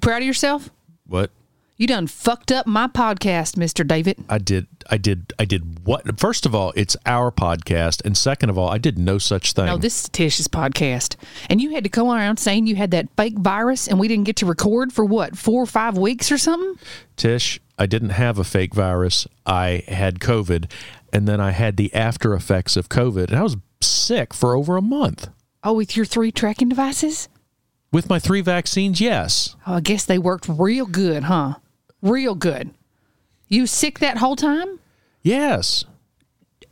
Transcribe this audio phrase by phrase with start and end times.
[0.00, 0.70] proud of yourself?
[1.06, 1.30] What?
[1.80, 3.88] You done fucked up my podcast, Mr.
[3.88, 4.22] David.
[4.28, 4.66] I did.
[4.90, 5.32] I did.
[5.38, 6.20] I did what?
[6.20, 9.64] First of all, it's our podcast, and second of all, I did no such thing.
[9.64, 11.16] No, this is Tish's podcast.
[11.48, 14.24] And you had to go around saying you had that fake virus and we didn't
[14.24, 16.78] get to record for what, four or five weeks or something?
[17.16, 19.26] Tish, I didn't have a fake virus.
[19.46, 20.70] I had COVID,
[21.14, 24.76] and then I had the after effects of COVID, and I was sick for over
[24.76, 25.28] a month.
[25.64, 27.29] Oh, with your three tracking devices?
[27.92, 29.56] With my three vaccines, yes.
[29.66, 31.54] Oh, I guess they worked real good, huh?
[32.02, 32.70] Real good.
[33.48, 34.78] You sick that whole time?
[35.22, 35.84] Yes.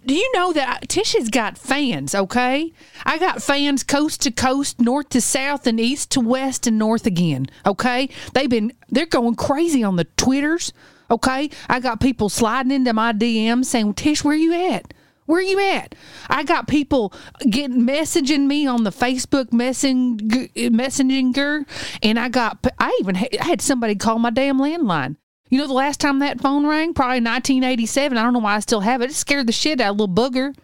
[0.07, 2.73] Do you know that Tish has got fans, okay?
[3.05, 7.05] I got fans coast to coast, north to south, and east to west and north
[7.05, 8.09] again, okay?
[8.33, 10.73] They've been, they're going crazy on the Twitters,
[11.11, 11.51] okay?
[11.69, 14.95] I got people sliding into my DMs saying, Tish, where you at?
[15.29, 15.95] Where you at?
[16.31, 17.13] I got people
[17.51, 20.19] getting messaging me on the Facebook messing,
[20.57, 21.67] messenger,
[22.03, 25.17] and I got I even I had somebody call my damn landline.
[25.51, 28.17] You know, the last time that phone rang, probably 1987.
[28.17, 29.11] I don't know why I still have it.
[29.11, 30.55] It scared the shit out of a little booger.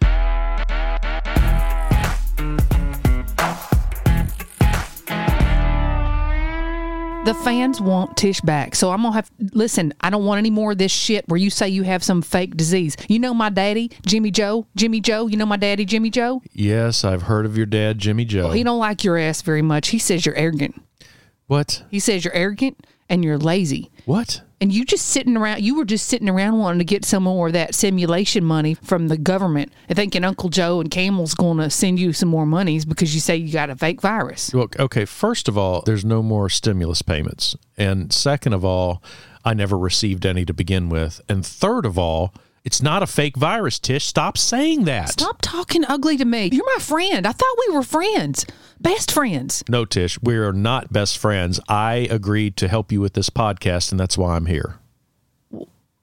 [7.25, 8.75] The fans want Tish back.
[8.75, 11.39] So I'm going to have, listen, I don't want any more of this shit where
[11.39, 12.95] you say you have some fake disease.
[13.07, 14.67] You know my daddy, Jimmy Joe?
[14.75, 15.25] Jimmy Joe?
[15.25, 16.43] You know my daddy, Jimmy Joe?
[16.53, 18.43] Yes, I've heard of your dad, Jimmy Joe.
[18.43, 19.87] Well, he don't like your ass very much.
[19.87, 20.79] He says you're arrogant.
[21.47, 21.83] What?
[21.89, 23.91] He says you're arrogant and you're lazy.
[24.05, 24.41] What?
[24.61, 27.47] And you just sitting around, you were just sitting around wanting to get some more
[27.47, 31.69] of that simulation money from the government and thinking Uncle Joe and Camel's going to
[31.69, 34.53] send you some more monies because you say you got a fake virus.
[34.53, 37.55] Well, okay, first of all, there's no more stimulus payments.
[37.77, 39.03] And second of all,
[39.43, 41.21] I never received any to begin with.
[41.27, 42.33] And third of all,
[42.65, 44.05] it's not a fake virus, Tish.
[44.05, 45.09] Stop saying that.
[45.09, 46.49] Stop talking ugly to me.
[46.51, 47.27] You're my friend.
[47.27, 48.45] I thought we were friends,
[48.81, 49.63] best friends.
[49.69, 51.59] No, Tish, we are not best friends.
[51.69, 54.79] I agreed to help you with this podcast, and that's why I'm here.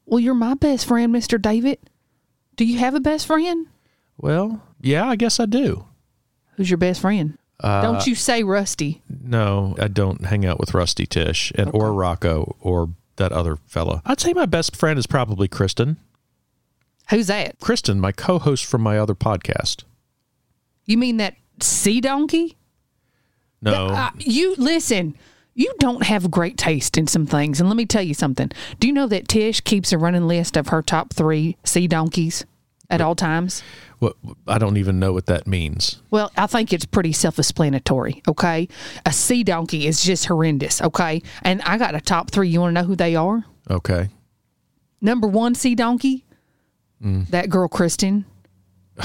[0.06, 1.41] Well, you're my best friend, Mr.
[1.41, 1.78] David.
[2.55, 3.67] Do you have a best friend?
[4.17, 5.87] Well, yeah, I guess I do.
[6.56, 7.39] Who's your best friend?
[7.59, 9.03] Uh, don't you say Rusty.
[9.09, 14.03] No, I don't hang out with Rusty Tish and or Rocco or that other fella.
[14.05, 15.97] I'd say my best friend is probably Kristen.
[17.12, 17.61] Who's that?
[17.61, 19.84] Kristen, my co-host from my other podcast.
[20.87, 22.56] You mean that sea donkey?
[23.61, 25.15] No, Uh, you listen.
[25.55, 28.50] You don't have great taste in some things, and let me tell you something.
[28.81, 32.47] Do you know that Tish keeps a running list of her top three sea donkeys
[32.89, 33.62] at all times?
[33.99, 34.17] what,
[34.49, 36.00] I don't even know what that means.
[36.11, 38.23] Well, I think it's pretty self-explanatory.
[38.27, 38.69] Okay,
[39.05, 40.81] a sea donkey is just horrendous.
[40.81, 42.49] Okay, and I got a top three.
[42.49, 43.44] You want to know who they are?
[43.71, 44.09] Okay.
[45.03, 46.25] Number one, sea donkey.
[47.03, 47.29] Mm.
[47.29, 48.25] That girl, Kristen.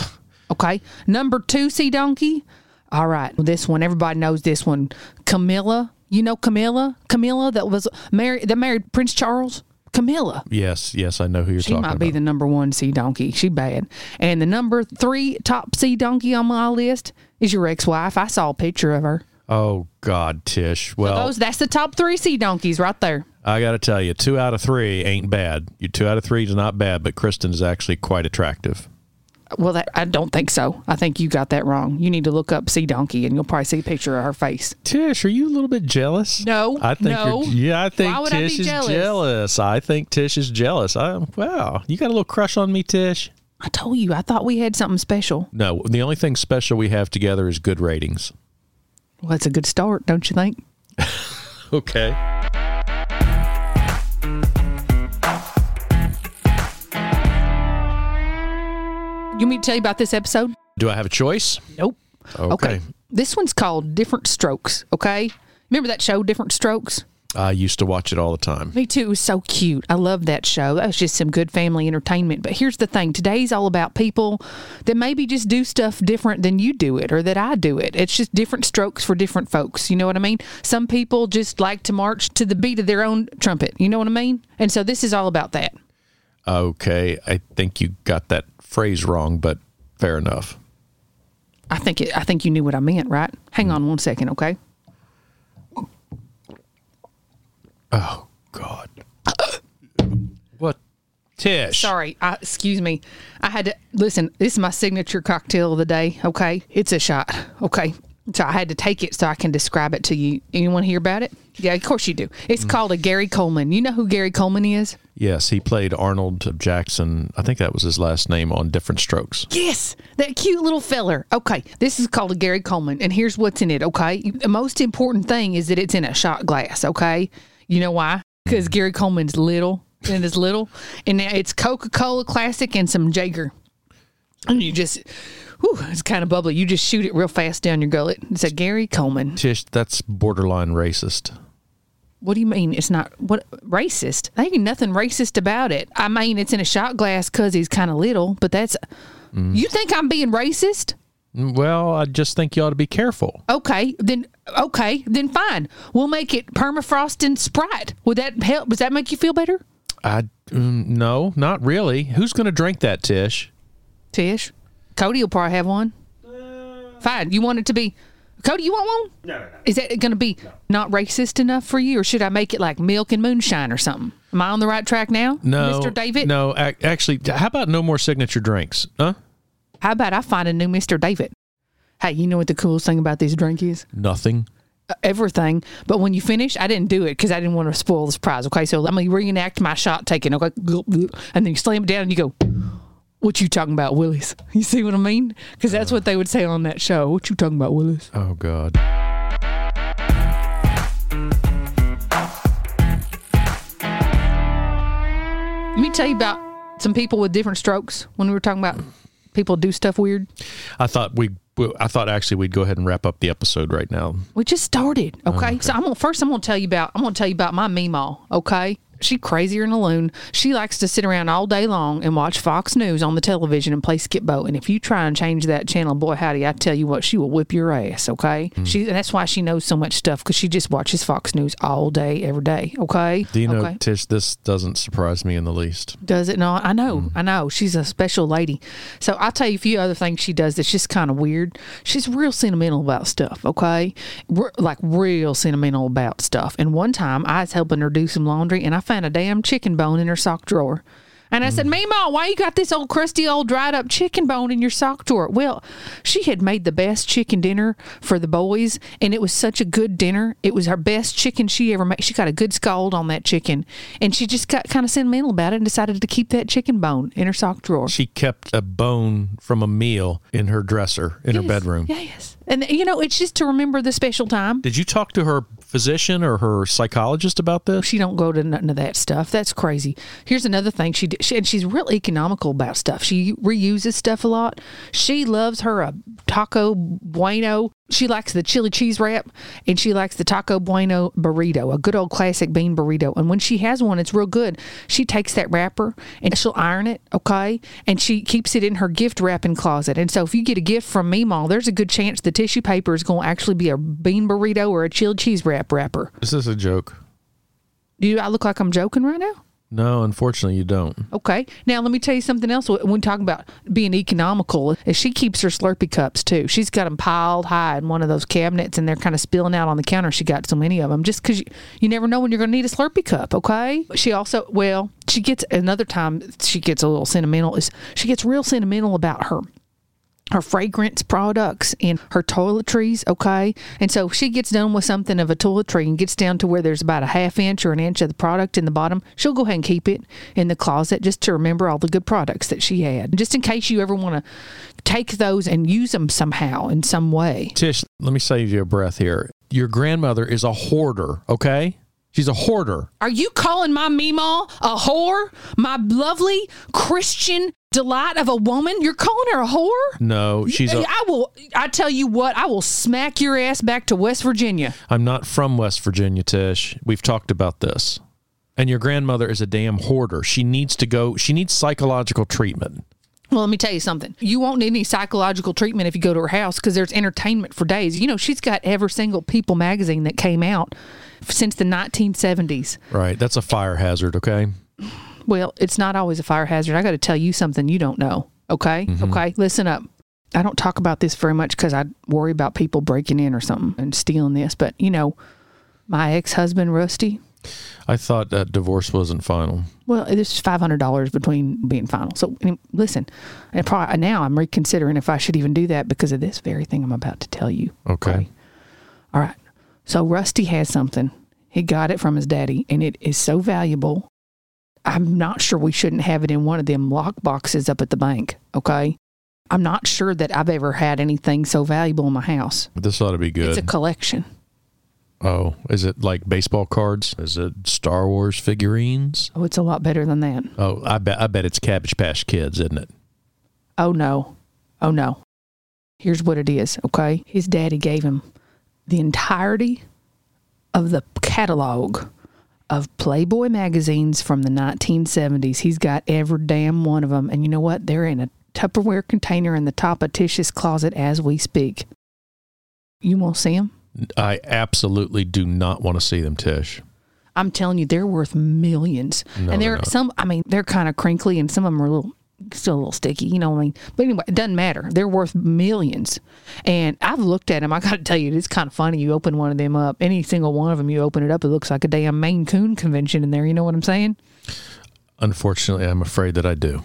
[0.49, 0.79] Okay.
[1.05, 2.45] Number two, sea donkey.
[2.89, 3.33] All right.
[3.37, 4.89] This one, everybody knows this one.
[5.25, 5.91] Camilla.
[6.07, 6.95] You know Camilla?
[7.09, 9.63] Camilla that was married that married Prince Charles?
[9.91, 10.43] Camilla.
[10.49, 13.31] Yes, yes, I know who you're She talking might be the number one sea donkey.
[13.31, 13.87] She bad.
[14.21, 18.17] And the number three top sea donkey on my list is your ex wife.
[18.17, 19.23] I saw a picture of her.
[19.49, 20.95] oh God, Tish.
[20.95, 23.25] Well, Those that's the top three sea donkeys right there.
[23.47, 25.69] I got to tell you, two out of three ain't bad.
[25.79, 28.89] Your two out of three is not bad, but Kristen is actually quite attractive.
[29.57, 30.83] Well, that, I don't think so.
[30.85, 31.97] I think you got that wrong.
[31.97, 34.33] You need to look up Sea Donkey, and you'll probably see a picture of her
[34.33, 34.75] face.
[34.83, 36.45] Tish, are you a little bit jealous?
[36.45, 37.43] No, I think no.
[37.43, 37.53] you're.
[37.53, 38.87] Yeah, I think would I Tish is jealous?
[38.87, 39.59] jealous.
[39.59, 40.97] I think Tish is jealous.
[40.97, 43.31] I, wow, you got a little crush on me, Tish?
[43.61, 44.13] I told you.
[44.13, 45.47] I thought we had something special.
[45.53, 48.33] No, the only thing special we have together is good ratings.
[49.21, 50.61] Well, that's a good start, don't you think?
[51.73, 52.36] Okay.
[59.39, 60.51] You want me to tell you about this episode?
[60.79, 61.59] Do I have a choice?
[61.77, 61.95] Nope.
[62.39, 62.81] Okay.
[63.11, 64.83] This one's called Different Strokes.
[64.91, 65.29] Okay.
[65.69, 67.03] Remember that show, Different Strokes?
[67.35, 68.71] I used to watch it all the time.
[68.73, 69.01] Me too.
[69.01, 69.85] It was so cute.
[69.89, 70.73] I love that show.
[70.73, 72.41] That was just some good family entertainment.
[72.41, 74.41] But here's the thing today's all about people
[74.85, 77.95] that maybe just do stuff different than you do it or that I do it.
[77.95, 79.91] It's just different strokes for different folks.
[79.91, 80.39] You know what I mean?
[80.63, 83.75] Some people just like to march to the beat of their own trumpet.
[83.77, 84.43] You know what I mean?
[84.57, 85.75] And so this is all about that.
[86.47, 89.57] Okay, I think you got that phrase wrong, but
[89.97, 90.59] fair enough.
[91.71, 93.33] I think it, I think you knew what I meant, right?
[93.51, 94.57] Hang on one second, okay?
[97.91, 98.89] Oh God.
[100.57, 100.77] what?
[101.37, 101.79] Tish.
[101.79, 103.01] Sorry, I, excuse me.
[103.41, 104.31] I had to listen.
[104.37, 106.19] This is my signature cocktail of the day.
[106.23, 107.33] Okay, it's a shot.
[107.61, 107.93] Okay,
[108.33, 110.41] So I had to take it so I can describe it to you.
[110.51, 111.31] To hear about it?
[111.55, 112.29] Yeah, of course you do.
[112.47, 112.69] It's mm.
[112.69, 113.71] called a Gary Coleman.
[113.71, 114.97] You know who Gary Coleman is?
[115.15, 117.31] Yes, he played Arnold Jackson.
[117.35, 119.47] I think that was his last name on Different Strokes.
[119.49, 121.25] Yes, that cute little feller.
[121.33, 123.81] Okay, this is called a Gary Coleman, and here's what's in it.
[123.81, 126.85] Okay, the most important thing is that it's in a shot glass.
[126.85, 127.29] Okay,
[127.67, 128.21] you know why?
[128.45, 128.71] Because mm.
[128.71, 130.69] Gary Coleman's little and it's little,
[131.07, 133.51] and now it's Coca Cola Classic and some Jaeger,
[134.47, 135.01] and you just.
[135.61, 136.55] Whew, it's kind of bubbly.
[136.55, 138.19] You just shoot it real fast down your gullet.
[138.31, 139.35] It's a Gary Coleman.
[139.35, 141.37] Tish, that's borderline racist.
[142.19, 144.31] What do you mean it's not what racist?
[144.35, 145.89] There ain't nothing racist about it.
[145.95, 148.75] I mean it's in a shot glass because he's kind of little, but that's.
[149.33, 150.95] You think I'm being racist?
[151.35, 153.43] Well, I just think you ought to be careful.
[153.47, 154.25] Okay, then
[154.57, 155.69] okay, then fine.
[155.93, 157.93] We'll make it permafrost and Sprite.
[158.05, 158.69] Would that help?
[158.69, 159.63] Does that make you feel better,
[160.03, 162.05] I mm, no, not really.
[162.05, 163.51] Who's going to drink that, Tish?
[164.11, 164.51] Tish?
[164.97, 165.93] Cody will probably have one.
[166.99, 167.31] Fine.
[167.31, 167.95] You want it to be
[168.43, 168.63] Cody?
[168.63, 169.11] You want one?
[169.29, 169.51] No, no, no.
[169.65, 172.59] Is that going to be not racist enough for you, or should I make it
[172.59, 174.11] like milk and moonshine or something?
[174.33, 175.93] Am I on the right track now, No, Mr.
[175.93, 176.27] David?
[176.27, 178.87] No, ac- actually, how about no more signature drinks?
[178.99, 179.13] Huh?
[179.81, 180.99] How about I find a new Mr.
[180.99, 181.31] David?
[182.01, 183.85] Hey, you know what the coolest thing about this drink is?
[183.93, 184.47] Nothing.
[184.89, 185.63] Uh, Everything.
[185.87, 188.11] But when you finish, I didn't do it because I didn't want to spoil the
[188.11, 188.45] surprise.
[188.47, 190.33] Okay, so let me reenact my shot taking.
[190.33, 192.33] Okay, and then you slam it down and you go,
[193.27, 195.35] "What you talking about, Willis?" You see what I mean?
[195.51, 197.09] Because that's what they would say on that show.
[197.09, 198.09] What you talking about, Willis?
[198.13, 198.77] Oh God.
[205.75, 206.39] Let me tell you about
[206.81, 208.07] some people with different strokes.
[208.15, 208.79] When we were talking about
[209.33, 210.27] people do stuff weird,
[210.79, 211.31] I thought we.
[211.81, 214.15] I thought actually we'd go ahead and wrap up the episode right now.
[214.35, 215.17] we just started.
[215.25, 217.33] Oh, okay, so I'm gonna first I'm gonna tell you about I'm gonna tell you
[217.33, 218.19] about my Meemaw.
[218.31, 218.77] Okay.
[219.01, 220.11] She crazier than a loon.
[220.31, 223.73] She likes to sit around all day long and watch Fox News on the television
[223.73, 224.45] and play Skip-Bo.
[224.45, 227.17] And if you try and change that channel, boy howdy, I tell you what, she
[227.17, 228.09] will whip your ass.
[228.09, 228.63] Okay, hmm.
[228.63, 231.55] she and that's why she knows so much stuff because she just watches Fox News
[231.61, 232.73] all day, every day.
[232.77, 233.77] Okay, Do you know, okay.
[233.79, 234.05] Tish?
[234.05, 235.97] This doesn't surprise me in the least.
[236.05, 236.65] Does it not?
[236.65, 237.17] I know, hmm.
[237.17, 237.49] I know.
[237.49, 238.61] She's a special lady.
[238.99, 241.57] So I'll tell you a few other things she does that's just kind of weird.
[241.83, 243.93] She's real sentimental about stuff, okay?
[244.29, 246.55] Like real sentimental about stuff.
[246.59, 249.43] And one time I was helping her do some laundry and I found a damn
[249.43, 250.83] chicken bone in her sock drawer.
[251.29, 251.73] And I said, mm.
[251.73, 255.05] Meemaw, why you got this old crusty old dried up chicken bone in your sock
[255.05, 255.27] drawer?
[255.27, 255.63] Well,
[256.03, 259.65] she had made the best chicken dinner for the boys, and it was such a
[259.65, 260.35] good dinner.
[260.41, 262.03] It was her best chicken she ever made.
[262.03, 263.65] She got a good scald on that chicken,
[264.01, 266.79] and she just got kind of sentimental about it and decided to keep that chicken
[266.79, 267.89] bone in her sock drawer.
[267.89, 271.85] She kept a bone from a meal in her dresser in her Yes, bedroom.
[271.89, 272.37] Yes.
[272.47, 274.61] And, you know, it's just to remember the special time.
[274.61, 277.85] Did you talk to her physician or her psychologist about this?
[277.85, 279.29] She don't go to none of that stuff.
[279.29, 279.95] That's crazy.
[280.25, 283.03] Here's another thing she she, and she's real economical about stuff.
[283.03, 284.59] She reuses stuff a lot.
[284.91, 285.93] She loves her a
[286.25, 287.71] taco bueno.
[287.89, 289.29] She likes the chili cheese wrap,
[289.65, 293.15] and she likes the taco bueno burrito, a good old classic bean burrito.
[293.15, 294.59] And when she has one, it's real good.
[294.87, 298.89] She takes that wrapper and she'll iron it, okay, and she keeps it in her
[298.89, 299.97] gift wrapping closet.
[299.97, 302.61] And so if you get a gift from Meemaw, there's a good chance the tissue
[302.61, 306.11] paper is going to actually be a bean burrito or a chili cheese wrap wrapper.
[306.21, 306.95] Is this a joke?
[307.99, 309.43] Do I look like I'm joking right now?
[309.69, 310.97] No, unfortunately, you don't.
[311.11, 311.45] Okay.
[311.65, 312.69] Now let me tell you something else.
[312.69, 316.47] When we talk about being economical, is she keeps her Slurpee cups too.
[316.47, 319.53] She's got them piled high in one of those cabinets, and they're kind of spilling
[319.53, 320.11] out on the counter.
[320.11, 321.45] She got so many of them just because you,
[321.81, 323.33] you never know when you're going to need a Slurpee cup.
[323.33, 323.85] Okay.
[323.95, 327.55] She also, well, she gets another time she gets a little sentimental.
[327.55, 329.41] Is she gets real sentimental about her
[330.31, 333.55] her fragrance products and her toiletries, okay?
[333.79, 336.61] And so she gets done with something of a toiletry and gets down to where
[336.61, 339.33] there's about a half inch or an inch of the product in the bottom, she'll
[339.33, 340.01] go ahead and keep it
[340.35, 343.17] in the closet just to remember all the good products that she had.
[343.17, 344.31] Just in case you ever want to
[344.83, 347.51] take those and use them somehow in some way.
[347.55, 349.31] Tish, let me save you a breath here.
[349.49, 351.77] Your grandmother is a hoarder, okay?
[352.17, 352.89] She's a hoarder.
[352.99, 355.29] Are you calling my Meemaw a whore?
[355.55, 358.73] My lovely Christian delight of a woman?
[358.81, 359.99] You're calling her a whore?
[360.01, 360.79] No, she's a.
[360.79, 361.31] I will.
[361.53, 362.35] I tell you what.
[362.35, 364.73] I will smack your ass back to West Virginia.
[364.89, 366.75] I'm not from West Virginia, Tish.
[366.83, 367.99] We've talked about this.
[368.57, 370.23] And your grandmother is a damn hoarder.
[370.23, 372.83] She needs to go, she needs psychological treatment.
[373.29, 374.15] Well, let me tell you something.
[374.19, 377.53] You won't need any psychological treatment if you go to her house because there's entertainment
[377.53, 377.99] for days.
[377.99, 380.73] You know, she's got every single People magazine that came out
[381.23, 382.77] since the 1970s.
[382.91, 383.17] Right.
[383.17, 384.47] That's a fire hazard, okay?
[385.25, 386.75] Well, it's not always a fire hazard.
[386.75, 388.29] I got to tell you something you don't know.
[388.49, 388.85] Okay.
[388.85, 389.11] Mm-hmm.
[389.11, 389.33] Okay.
[389.37, 389.83] Listen up.
[390.35, 393.39] I don't talk about this very much because I worry about people breaking in or
[393.39, 394.55] something and stealing this.
[394.55, 395.15] But, you know,
[395.87, 397.19] my ex husband, Rusty,
[397.87, 399.63] I thought that divorce wasn't final.
[399.85, 402.11] Well, it's five hundred dollars between being final.
[402.15, 402.35] So
[402.73, 403.07] listen,
[403.53, 406.65] and probably, now I'm reconsidering if I should even do that because of this very
[406.65, 407.71] thing I'm about to tell you.
[407.89, 408.27] Okay.
[409.13, 409.35] All right.
[409.87, 411.11] So Rusty has something.
[411.49, 414.09] He got it from his daddy, and it is so valuable.
[414.83, 417.89] I'm not sure we shouldn't have it in one of them lock boxes up at
[417.89, 418.35] the bank.
[418.53, 418.97] Okay.
[419.49, 422.69] I'm not sure that I've ever had anything so valuable in my house.
[422.75, 423.47] This ought to be good.
[423.49, 424.25] It's a collection.
[425.21, 427.15] oh, is it like baseball cards?
[427.17, 429.31] Is it Star Wars figurines?
[429.37, 430.43] Oh, it's a lot better than that.
[430.57, 432.89] Oh, I bet I bet it's Cabbage Patch Kids, isn't it?
[433.77, 434.35] Oh no.
[434.81, 435.23] Oh no.
[435.97, 437.23] Here's what it is, okay?
[437.25, 438.21] His daddy gave him
[438.87, 439.83] the entirety
[440.73, 442.07] of the catalog
[442.69, 445.59] of Playboy magazines from the 1970s.
[445.59, 447.29] He's got every damn one of them.
[447.29, 447.87] And you know what?
[447.87, 451.85] They're in a Tupperware container in the top of Tish's closet as we speak.
[452.99, 453.71] You won't see them?
[454.15, 456.81] I absolutely do not want to see them, Tish.
[457.35, 459.23] I'm telling you, they're worth millions.
[459.39, 460.11] No, and they're they're some.
[460.17, 462.11] I mean, they're kind of crinkly, and some of them are a little,
[462.53, 463.27] still a little sticky.
[463.27, 463.73] You know what I mean?
[463.95, 464.87] But anyway, it doesn't matter.
[464.91, 466.19] They're worth millions.
[466.65, 467.73] And I've looked at them.
[467.73, 468.99] I got to tell you, it's kind of funny.
[468.99, 471.43] You open one of them up, any single one of them, you open it up,
[471.43, 473.45] it looks like a damn Maine Coon convention in there.
[473.45, 474.17] You know what I'm saying?
[475.19, 476.81] Unfortunately, I'm afraid that I do.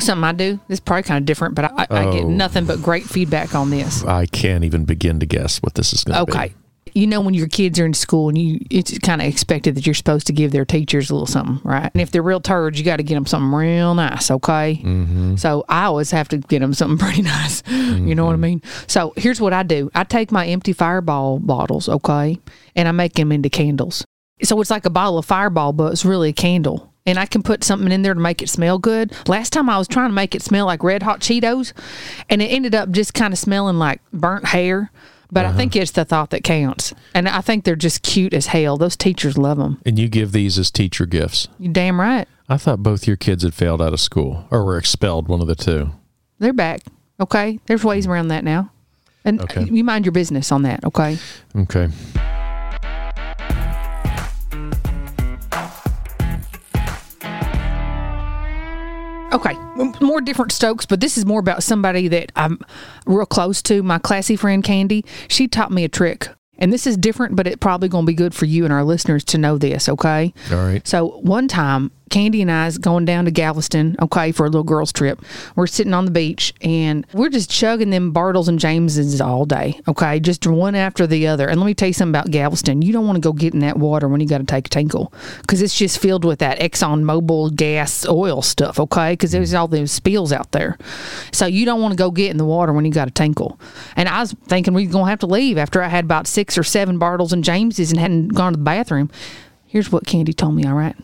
[0.00, 0.60] Something I do.
[0.68, 2.28] This is probably kind of different, but I, I get Oh.
[2.28, 4.04] nothing but great feedback on this.
[4.04, 6.32] I can't even begin to guess what this is going to be.
[6.38, 6.54] Okay.
[6.94, 9.84] You know when your kids are in school and you it's kind of expected that
[9.86, 11.90] you're supposed to give their teachers a little something, right?
[11.92, 14.80] And if they're real turds, you got to get them something real nice, okay?
[14.82, 15.36] Mm-hmm.
[15.36, 17.62] So I always have to get them something pretty nice.
[17.68, 18.62] You know what I mean?
[18.86, 22.38] So here's what I do: I take my empty Fireball bottles, okay,
[22.76, 24.04] and I make them into candles.
[24.42, 26.92] So it's like a bottle of Fireball, but it's really a candle.
[27.06, 29.12] And I can put something in there to make it smell good.
[29.28, 31.72] Last time I was trying to make it smell like Red Hot Cheetos,
[32.30, 34.90] and it ended up just kind of smelling like burnt hair.
[35.34, 35.58] But I uh-huh.
[35.58, 36.94] think it's the thought that counts.
[37.12, 38.76] And I think they're just cute as hell.
[38.76, 39.82] Those teachers love them.
[39.84, 41.48] And you give these as teacher gifts.
[41.58, 42.28] You damn right.
[42.48, 45.48] I thought both your kids had failed out of school or were expelled, one of
[45.48, 45.90] the two.
[46.38, 46.82] They're back.
[47.18, 47.58] Okay.
[47.66, 48.70] There's ways around that now.
[49.24, 49.64] And Okay.
[49.64, 50.84] you mind your business on that.
[50.84, 51.18] Okay.
[51.56, 51.88] Okay.
[59.34, 59.54] Okay,
[60.00, 62.60] more different strokes, but this is more about somebody that I'm
[63.04, 63.82] real close to.
[63.82, 67.58] My classy friend Candy, she taught me a trick, and this is different, but it
[67.58, 69.88] probably going to be good for you and our listeners to know this.
[69.88, 70.86] Okay, All right.
[70.86, 74.62] so one time, Candy and I is going down to Galveston, okay, for a little
[74.62, 75.20] girls trip.
[75.56, 79.80] We're sitting on the beach and we're just chugging them Bartles and Jameses all day,
[79.88, 81.48] okay, just one after the other.
[81.48, 82.82] And let me tell you something about Galveston.
[82.82, 84.70] You don't want to go get in that water when you got to take a
[84.70, 89.52] tinkle because it's just filled with that Exxon Mobil gas oil stuff, okay, because there's
[89.52, 90.78] all those spills out there.
[91.32, 93.58] So you don't want to go get in the water when you got a tinkle.
[93.96, 96.28] And I was thinking we are going to have to leave after I had about
[96.28, 99.10] six or seven Bartles and Jameses and hadn't gone to the bathroom.
[99.66, 100.94] Here's what Candy told me, all right?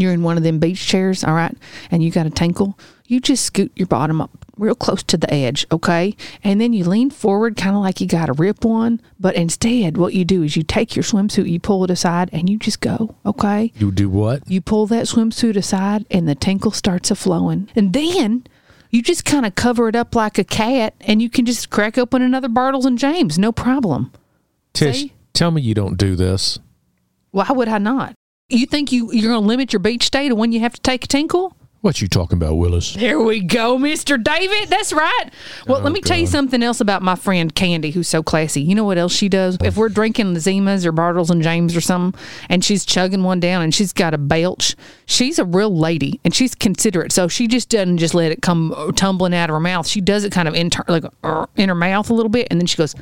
[0.00, 1.56] You're in one of them beach chairs, all right,
[1.90, 2.78] and you got a tinkle.
[3.06, 6.16] You just scoot your bottom up real close to the edge, okay?
[6.42, 9.00] And then you lean forward, kind of like you got to rip one.
[9.20, 12.48] But instead, what you do is you take your swimsuit, you pull it aside, and
[12.48, 13.72] you just go, okay?
[13.76, 14.48] You do what?
[14.48, 17.68] You pull that swimsuit aside, and the tinkle starts a flowing.
[17.76, 18.46] And then
[18.90, 21.98] you just kind of cover it up like a cat, and you can just crack
[21.98, 24.12] open another Bartles and James, no problem.
[24.72, 25.12] Tish, See?
[25.32, 26.58] tell me you don't do this.
[27.30, 28.14] Why would I not?
[28.48, 30.80] You think you you're going to limit your beach stay to when you have to
[30.80, 31.56] take a tinkle?
[31.82, 32.94] What you talking about, Willis?
[32.94, 34.20] There we go, Mr.
[34.20, 34.70] David.
[34.70, 35.24] That's right.
[35.68, 38.60] Well, let me tell you something else about my friend Candy, who's so classy.
[38.62, 39.56] You know what else she does?
[39.62, 43.62] If we're drinking Zimas or Bartles and James or something, and she's chugging one down
[43.62, 47.12] and she's got a belch, she's a real lady and she's considerate.
[47.12, 49.86] So she just doesn't just let it come tumbling out of her mouth.
[49.86, 52.48] She does it kind of in, inter- like uh, in her mouth a little bit,
[52.50, 52.96] and then she goes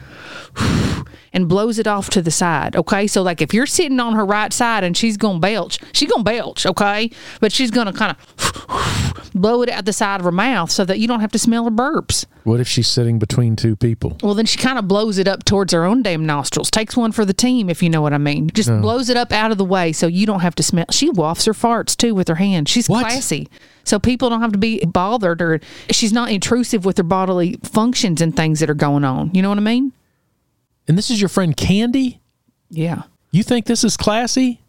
[1.32, 2.76] and blows it off to the side.
[2.76, 6.10] Okay, so like if you're sitting on her right side and she's gonna belch, she's
[6.10, 6.66] gonna belch.
[6.66, 8.63] Okay, but she's gonna kind of
[9.34, 11.64] blow it out the side of her mouth so that you don't have to smell
[11.64, 12.24] her burps.
[12.44, 14.16] What if she's sitting between two people?
[14.22, 16.70] Well, then she kind of blows it up towards her own damn nostrils.
[16.70, 18.50] Takes one for the team, if you know what I mean.
[18.50, 20.86] Just blows it up out of the way so you don't have to smell.
[20.90, 22.68] She wafts her farts too with her hand.
[22.68, 23.00] She's What?
[23.06, 23.48] classy.
[23.84, 28.20] So people don't have to be bothered or she's not intrusive with her bodily functions
[28.20, 29.30] and things that are going on.
[29.34, 29.92] You know what I mean?
[30.88, 32.20] And this is your friend Candy?
[32.70, 33.02] Yeah.
[33.30, 34.60] You think this is classy?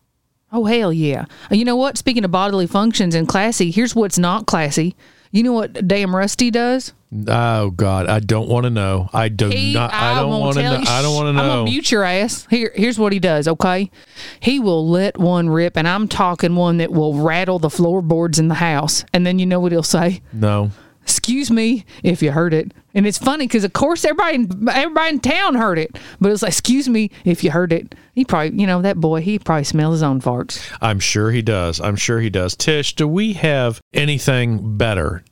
[0.55, 1.25] Oh hell yeah!
[1.51, 1.97] You know what?
[1.97, 4.95] Speaking of bodily functions and classy, here's what's not classy.
[5.31, 6.93] You know what damn Rusty does?
[7.27, 9.09] Oh God, I don't want to know.
[9.13, 9.93] I do He- not.
[9.93, 10.77] I don't want to know.
[10.79, 10.85] you.
[10.87, 11.41] I don't want to know.
[11.41, 12.47] I'm gonna mute your ass.
[12.49, 13.47] Here, here's what he does.
[13.47, 13.91] Okay,
[14.39, 18.47] he will let one rip, and I'm talking one that will rattle the floorboards in
[18.47, 19.03] the house.
[19.13, 20.21] And then you know what he'll say?
[20.31, 20.71] no.
[21.05, 22.73] Excuse me if you heard it.
[22.95, 25.99] And it's funny because, of course, everybody in, everybody in town heard it.
[26.19, 27.93] But it's like, excuse me if you heard it.
[28.15, 30.67] He probably, you know, that boy, he probably smells his own farts.
[30.81, 31.79] I'm sure he does.
[31.79, 32.55] I'm sure he does.
[32.55, 35.23] Tish, do we have anything better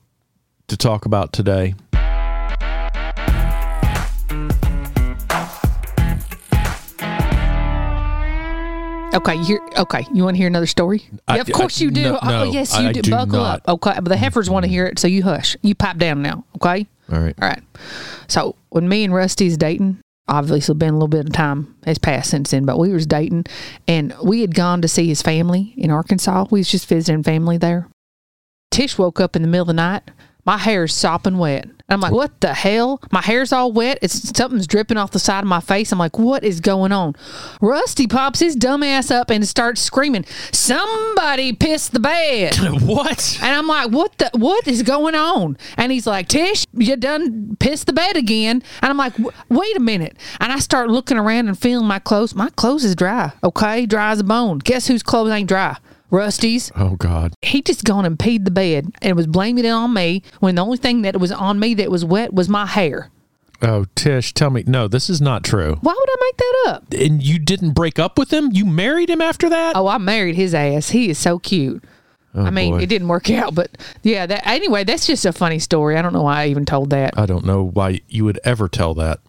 [0.67, 1.73] to talk about today?
[9.13, 10.05] Okay, you okay.
[10.13, 11.07] You want to hear another story?
[11.27, 12.03] I- yeah, of course I- you do.
[12.03, 13.01] no- oh, yes, you I do.
[13.01, 13.61] do Buckle not.
[13.65, 13.69] up.
[13.75, 15.55] Okay, but the heifers want to hear it, so you hush.
[15.61, 16.45] You pipe down now.
[16.55, 16.87] Okay.
[17.11, 17.35] All right.
[17.41, 17.61] All right.
[18.27, 22.29] So when me and Rusty's dating, obviously been a little bit of time has passed
[22.31, 23.45] since then, but we was dating
[23.87, 26.45] and we had gone to see his family in Arkansas.
[26.49, 27.87] We was just visiting family there.
[28.71, 30.03] Tish woke up in the middle of the night.
[30.45, 31.67] My hair's sopping wet.
[31.89, 33.01] I'm like, what the hell?
[33.11, 33.99] My hair's all wet.
[34.01, 35.91] It's something's dripping off the side of my face.
[35.91, 37.15] I'm like, what is going on?
[37.61, 42.55] Rusty pops his dumb ass up and starts screaming, Somebody pissed the bed.
[42.81, 43.37] what?
[43.41, 45.57] And I'm like, what the what is going on?
[45.77, 48.63] And he's like, Tish, you done pissed the bed again.
[48.81, 49.13] And I'm like,
[49.49, 50.17] wait a minute.
[50.39, 52.33] And I start looking around and feeling my clothes.
[52.33, 53.33] My clothes is dry.
[53.43, 54.59] Okay, dry as a bone.
[54.59, 55.77] Guess whose clothes ain't dry?
[56.13, 56.71] Rusty's.
[56.75, 57.33] Oh God.
[57.41, 60.61] He just gone and peed the bed and was blaming it on me when the
[60.61, 63.09] only thing that was on me that was wet was my hair.
[63.61, 64.63] Oh, Tish, tell me.
[64.67, 65.77] No, this is not true.
[65.81, 66.93] Why would I make that up?
[66.93, 68.49] And you didn't break up with him?
[68.51, 69.75] You married him after that?
[69.75, 70.89] Oh, I married his ass.
[70.89, 71.83] He is so cute.
[72.35, 72.83] Oh, I mean, Oh, boy.
[72.83, 73.71] it didn't work out, but
[74.03, 74.25] yeah.
[74.25, 74.83] That anyway.
[74.83, 75.95] That's just a funny story.
[75.97, 77.17] I don't know why I even told that.
[77.17, 79.19] I don't know why you would ever tell that.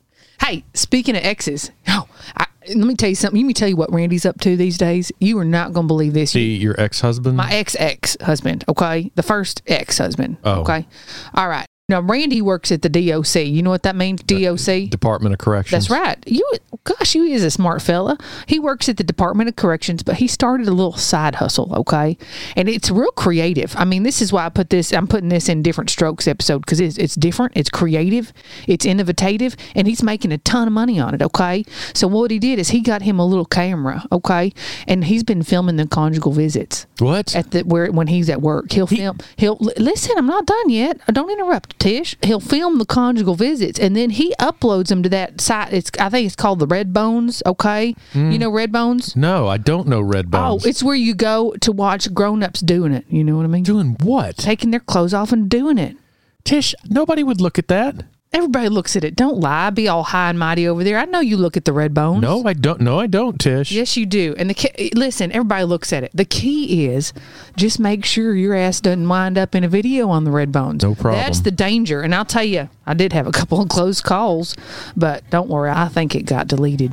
[0.41, 3.41] Hey, speaking of exes, oh, I, let me tell you something.
[3.41, 5.11] Let me tell you what Randy's up to these days.
[5.21, 6.31] You are not going to believe this.
[6.33, 7.37] See your ex husband?
[7.37, 9.11] My ex ex husband, okay?
[9.15, 10.61] The first ex husband, Oh.
[10.63, 10.87] okay?
[11.35, 11.67] All right.
[11.87, 13.37] Now, Randy works at the DOC.
[13.45, 14.89] You know what that means, DOC?
[14.89, 15.87] Department of Corrections.
[15.87, 16.17] That's right.
[16.27, 16.43] You,
[16.85, 18.17] gosh, you is a smart fella.
[18.47, 21.75] He works at the Department of Corrections, but he started a little side hustle.
[21.77, 22.17] Okay,
[22.57, 23.75] and it's real creative.
[23.77, 24.95] I mean, this is why I put this.
[24.95, 27.53] I'm putting this in different strokes episode because it's, it's different.
[27.55, 28.33] It's creative.
[28.67, 31.21] It's innovative, and he's making a ton of money on it.
[31.21, 34.07] Okay, so what he did is he got him a little camera.
[34.11, 34.55] Okay,
[34.89, 37.37] and he's been filming the conjugal visits What?
[37.37, 38.73] at the where when he's at work.
[38.73, 39.19] He'll film.
[39.37, 40.17] He'll listen.
[40.17, 40.99] I'm not done yet.
[41.13, 42.17] Don't interrupt, Tish.
[42.23, 45.73] He'll film the conjugal visits and then he uploads them to that site.
[45.73, 47.43] It's I think it's called the Red Bones.
[47.45, 48.31] Okay, hmm.
[48.31, 49.15] you know Red Bones.
[49.17, 50.67] no, I don't know Red oh, Bones.
[50.67, 53.05] Oh, it's where you go to watch grown-ups doing it.
[53.09, 53.65] You know what I mean?
[53.65, 54.37] doing what?
[54.37, 55.97] Taking their clothes off and doing it.
[56.45, 58.05] Tish, nobody would look at that.
[58.35, 59.15] Everybody looks at it.
[59.15, 59.71] Don't lie.
[59.71, 60.99] Be all high and mighty over there.
[60.99, 62.21] I know you look at the Red Bones.
[62.21, 62.81] No, I don't.
[62.81, 63.71] No, I don't, Tish.
[63.71, 64.35] Yes, you do.
[64.37, 66.11] And the key, listen, everybody looks at it.
[66.13, 67.13] The key is
[67.57, 70.83] just make sure your ass doesn't wind up in a video on the Red Bones.
[70.83, 71.23] No problem.
[71.23, 72.03] That's the danger.
[72.03, 74.57] And I'll tell you, I did have a couple of close calls,
[74.97, 76.93] but don't worry, I think it got deleted.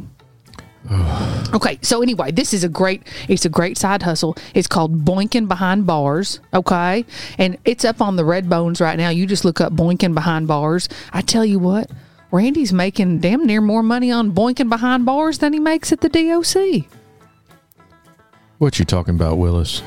[1.54, 3.04] okay, so anyway, this is a great.
[3.28, 4.36] It's a great side hustle.
[4.54, 6.40] It's called Boinking Behind Bars.
[6.54, 7.06] Okay,
[7.38, 9.10] and it's up on the Red Bones right now.
[9.10, 10.90] You just look up Boinking Behind Bars.
[11.14, 11.90] I tell you what.
[12.32, 16.08] Randy's making damn near more money on boinking behind bars than he makes at the
[16.08, 16.86] DOC.
[18.58, 19.82] What you talking about, Willis?